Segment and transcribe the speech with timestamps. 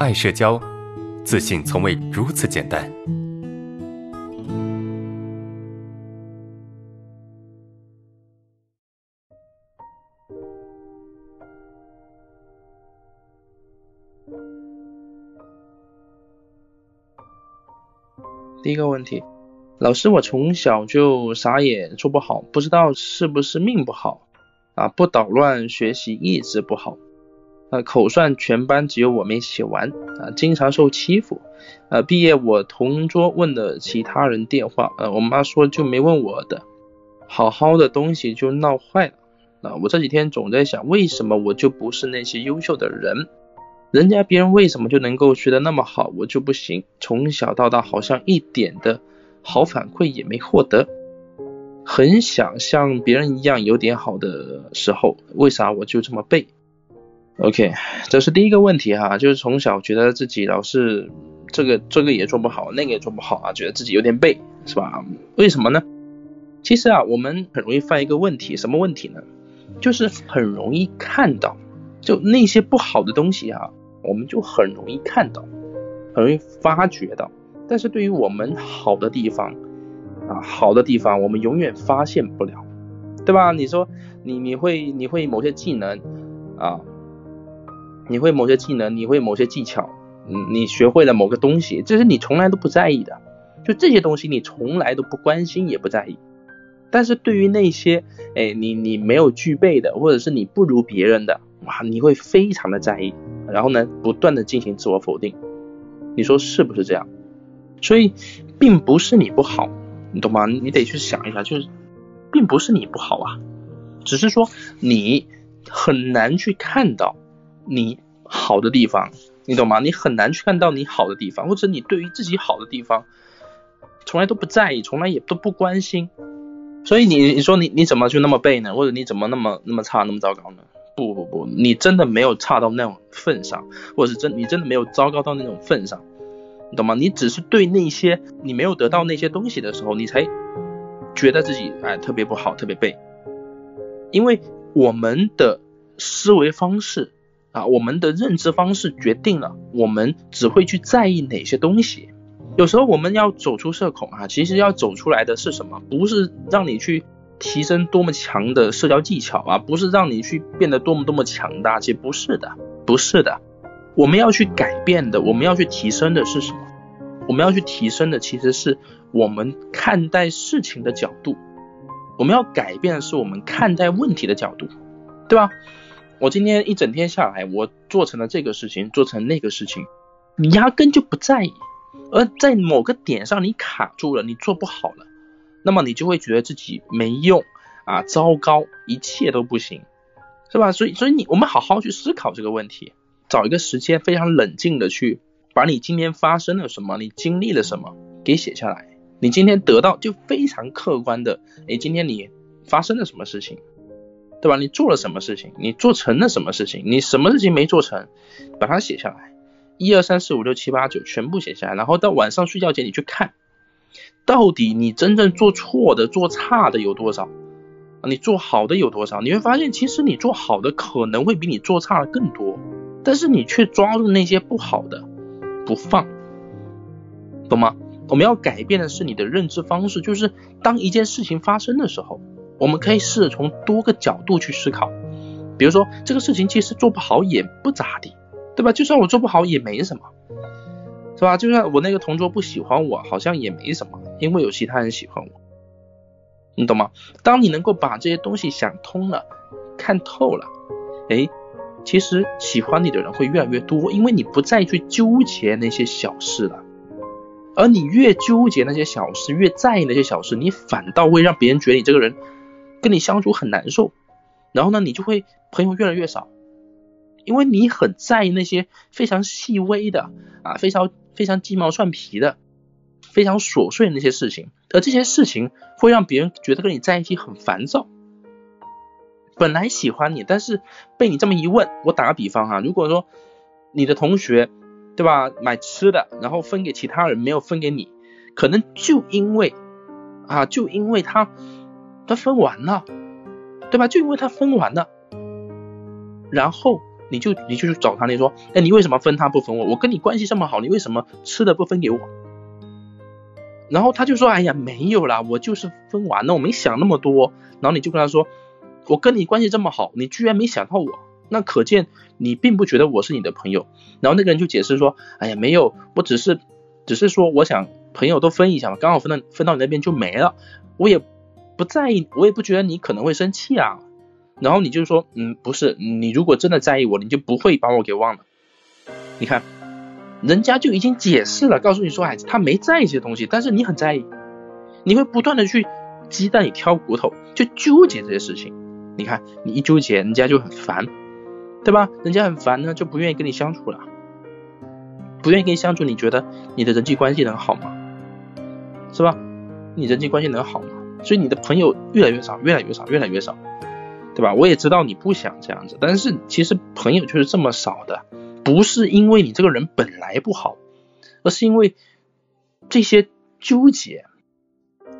[0.00, 0.60] 爱社交，
[1.24, 2.88] 自信从未如此简单。
[18.62, 19.24] 第一个问题，
[19.78, 24.28] 老师，我从小就啥也做不好，不知道是不是命不好
[24.76, 24.86] 啊？
[24.86, 26.96] 不捣乱，学习一直不好。
[27.70, 29.90] 呃，口算全班只有我没写完
[30.20, 31.40] 啊，经常受欺负。
[31.90, 36.62] 呃，毕业我同桌问了其他人电话，呃，我妈说就没问我的，
[37.26, 39.12] 好好的东西就闹坏了。
[39.60, 43.28] 啊，我这几天总在想，为什么我就不是那些优秀的人？
[43.90, 46.84] 人家别人为什么就能够学得那么好，我就不行？
[47.00, 49.00] 从小到大好像一点的
[49.42, 50.86] 好反馈也没获得，
[51.84, 56.46] 很想像别人一样有点好的时候，为啥我就这么背
[57.38, 57.72] ？OK，
[58.08, 61.10] 这是第一个问题哈，就是从小觉得自己老是
[61.52, 65.04] 这个这个也做不好，那个也做不好啊，觉得自己有点背，是吧？
[65.36, 65.82] 为什么呢？
[66.62, 69.22] 其实啊，我们很容易犯一个问题，什么问题呢？
[69.80, 71.56] 就是很容易看到，
[72.00, 73.70] 就那些不好的东西啊，
[74.02, 75.42] 我们就很容易看到，
[76.14, 77.30] 很容易发觉到。
[77.68, 79.54] 但是对于我们好的地方
[80.28, 82.64] 啊，好的地方我们永远发现不了，
[83.24, 83.52] 对吧？
[83.52, 83.88] 你说
[84.24, 86.00] 你你会你会某些技能
[86.58, 86.80] 啊？
[88.08, 89.88] 你会某些技能，你会某些技巧，
[90.28, 93.20] 嗯，你学会了某个东西，这是你从来都不在意的，
[93.64, 96.18] 就这些东西你从来都不关心也不在意。
[96.90, 98.02] 但是对于那些，
[98.34, 103.12] 哎，你你没有具备的，或者是你不如别人的，哇，你会非常的在意，
[103.46, 105.34] 然后呢，不断的进行自我否定。
[106.16, 107.06] 你说是不是这样？
[107.82, 108.14] 所以
[108.58, 109.68] 并不是你不好，
[110.12, 110.46] 你懂吗？
[110.46, 111.68] 你得去想一下，就是
[112.32, 113.38] 并不是你不好啊，
[114.04, 114.48] 只是说
[114.80, 115.26] 你
[115.68, 117.14] 很难去看到。
[117.68, 119.10] 你好的地方，
[119.44, 119.80] 你懂吗？
[119.80, 123.04] 你很难去看到你好的地方，或者你对于自己好的地方，
[124.06, 126.08] 从来都不在意，从来也都不关心。
[126.84, 128.74] 所以你你说你你怎么就那么背呢？
[128.74, 130.62] 或者你怎么那么那么差那么糟糕呢？
[130.96, 133.66] 不不不，你真的没有差到那种份上，
[133.96, 136.02] 或者是真你真的没有糟糕到那种份上，
[136.70, 136.94] 你懂吗？
[136.94, 140.26] 你只是对那些你没有得到那些东西的时候，你才
[141.14, 142.96] 觉得自己哎特别不好，特别背。
[144.10, 144.40] 因为
[144.72, 145.60] 我们的
[145.98, 147.12] 思维方式。
[147.52, 152.10] 啊，我们的认知方式决定了我们只会去在意哪些东西。
[152.56, 155.80] 有时候我们要走出社恐啊，其实要走出来的是什么？
[155.90, 157.04] 不是让你去
[157.38, 162.52] 提升多么强的社交技巧啊，不是让你去变得多么多么强大，其实不是的，
[162.84, 163.40] 不是的。
[163.94, 166.58] 我们要去改变的，我们要去提升的是什么？
[167.28, 168.78] 我们要去提升的其实是
[169.12, 171.36] 我们看待事情的角度。
[172.18, 174.66] 我们要改变的是我们看待问题的角度，
[175.28, 175.50] 对吧？
[176.20, 179.86] 我今天一整天下来，我做成了这个事情，做成那个事情，
[180.36, 181.52] 你压根就不在意，
[182.10, 185.06] 而在某个点上你卡住了，你做不好了，
[185.64, 187.44] 那么你就会觉得自己没用
[187.84, 189.82] 啊，糟糕，一切都不行，
[190.50, 190.72] 是吧？
[190.72, 192.92] 所以，所以你我们好好去思考这个问题，
[193.28, 195.20] 找一个时间非常冷静的去
[195.54, 198.88] 把你今天发生了什么，你经历了什么给写下来，
[199.20, 202.28] 你今天得到就非常客观的，哎，今天你
[202.64, 203.58] 发生了什么事情？
[204.40, 204.56] 对吧？
[204.56, 205.52] 你做了什么事情？
[205.58, 206.82] 你做成了什么事情？
[206.86, 208.06] 你什么事情没做成？
[208.60, 209.32] 把它写下来，
[209.78, 211.74] 一二三四五六七八九，全部写下来。
[211.74, 213.32] 然后到晚上睡觉前，你去看，
[214.24, 217.28] 到底你真正做错的、做差的有多少？
[218.04, 219.20] 你做好的有多少？
[219.20, 222.58] 你会发现，其实你做好的可能会比你做差的更多，
[223.02, 225.04] 但是你却抓住那些不好的
[225.66, 226.06] 不放，
[227.48, 227.74] 懂吗？
[228.08, 230.32] 我们要改变的是你的认知方式，就是
[230.62, 232.20] 当一件事情发生的时候。
[232.58, 234.90] 我们可以试着从多个角度去思考，
[235.56, 238.14] 比如说这个事情其实做不好也不咋地，
[238.56, 238.72] 对吧？
[238.72, 240.02] 就算我做不好也没什么，
[241.16, 241.36] 是吧？
[241.36, 245.40] 就算我那个同桌不喜欢我，好像也没什么，因为有其他人喜欢我，
[246.56, 246.90] 你懂吗？
[247.22, 249.24] 当你能够把这些东西想通了、
[249.76, 250.46] 看透了，
[251.08, 251.28] 哎，
[251.84, 256.64] 其实喜欢你的人会越来越多，因为你不再去纠结那些小事了。
[257.56, 262.14] 而你越纠结那些小事，越在意那些小事，你反倒会让别人觉得你这个人。
[262.80, 263.92] 跟你相处很难受，
[264.52, 266.28] 然后呢，你就会朋友越来越少，
[267.24, 270.10] 因为你很在意那些非常细微的
[270.42, 272.36] 啊，非常非常鸡毛蒜皮的，
[273.02, 277.86] 非常琐碎的那些事情，而这些事情会让别人觉得跟你在一起很烦躁。
[279.36, 280.60] 本来喜欢你，但是
[280.96, 283.06] 被你这么一问，我打个比方哈，如果说
[283.72, 284.48] 你的同学
[284.96, 287.88] 对吧，买吃的，然后分给其他人，没有分给你，
[288.34, 289.54] 可能就因为
[290.26, 291.30] 啊，就因为他。
[292.08, 292.84] 他分完了，
[293.70, 293.86] 对吧？
[293.86, 294.88] 就因为他分完了，
[296.30, 299.66] 然后你就你就去找他，你说，哎，你为什么分他不分我？
[299.66, 302.00] 我跟你关系这么好，你为什么吃的不分给我？
[303.70, 307.32] 然后他就说，哎呀，没有啦，我就是分完了，我没想那么多。
[307.60, 308.26] 然后你就跟他说，
[308.86, 313.66] 我跟你关系这么好，你居然没想到我，那可见你并不觉得我是你的朋友。
[314.00, 316.40] 然后那个人就解释说，哎呀，没有，我只是
[316.86, 320.34] 只是说我想朋友都分一下嘛，刚好分到分到你那边就没了，
[320.78, 321.00] 我也
[321.58, 323.80] 不在意，我也不觉得你可能会生气啊。
[324.40, 328.20] 然后你就说，嗯，不是，你如果真的在意我，你就不会把我给忘了。
[329.18, 329.42] 你看，
[330.22, 334.06] 人家就已经解释了，告诉你说，哎，他没在意这些东西，但是你很在意，
[334.84, 335.66] 你会不断的去
[336.08, 338.54] 鸡蛋里挑骨头，就纠结这些事情。
[338.96, 340.86] 你看，你一纠结，人家就很烦，
[341.64, 341.88] 对吧？
[342.04, 343.80] 人家很烦呢，就不愿意跟你相处了，
[345.24, 347.76] 不愿意跟你相处，你觉得你的人际关系能好吗？
[348.92, 349.18] 是吧？
[349.74, 350.68] 你人际关系能好吗？
[351.02, 353.36] 所以你的朋友越来越少，越来越少，越来越少。
[354.14, 354.34] 对吧？
[354.34, 358.04] 我也知道你不想这样子，但是其实朋友就是这么少的，
[358.42, 360.56] 不是因为你这个人本来不好，
[361.22, 361.76] 而是因为
[362.68, 363.06] 这些
[363.38, 364.06] 纠结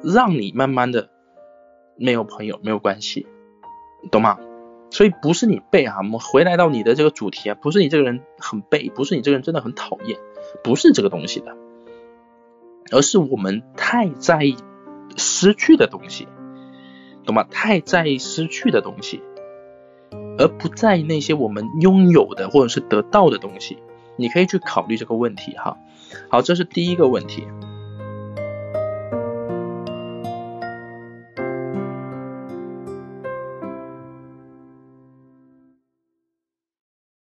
[0.05, 1.11] 让你慢慢的
[1.97, 3.27] 没有朋友，没有关系，
[4.12, 4.39] 懂吗？
[4.93, 10.21] 所以不是你背啊，我们回来到你的这个主题啊，不是你这个人很背，不是你这个人真的很讨厌，
[10.62, 11.56] 不是这个东西的，
[12.93, 14.56] 而是我们太在意
[15.19, 16.26] 失去的东西。
[17.26, 17.44] 懂吗？
[17.50, 19.20] 太在意失去的东西，
[20.38, 23.76] 而不在意那些我们拥有的或者是得到的东西。
[24.17, 25.76] 你可以去考虑这个问题哈。
[26.31, 27.47] 好，这是第一个问题。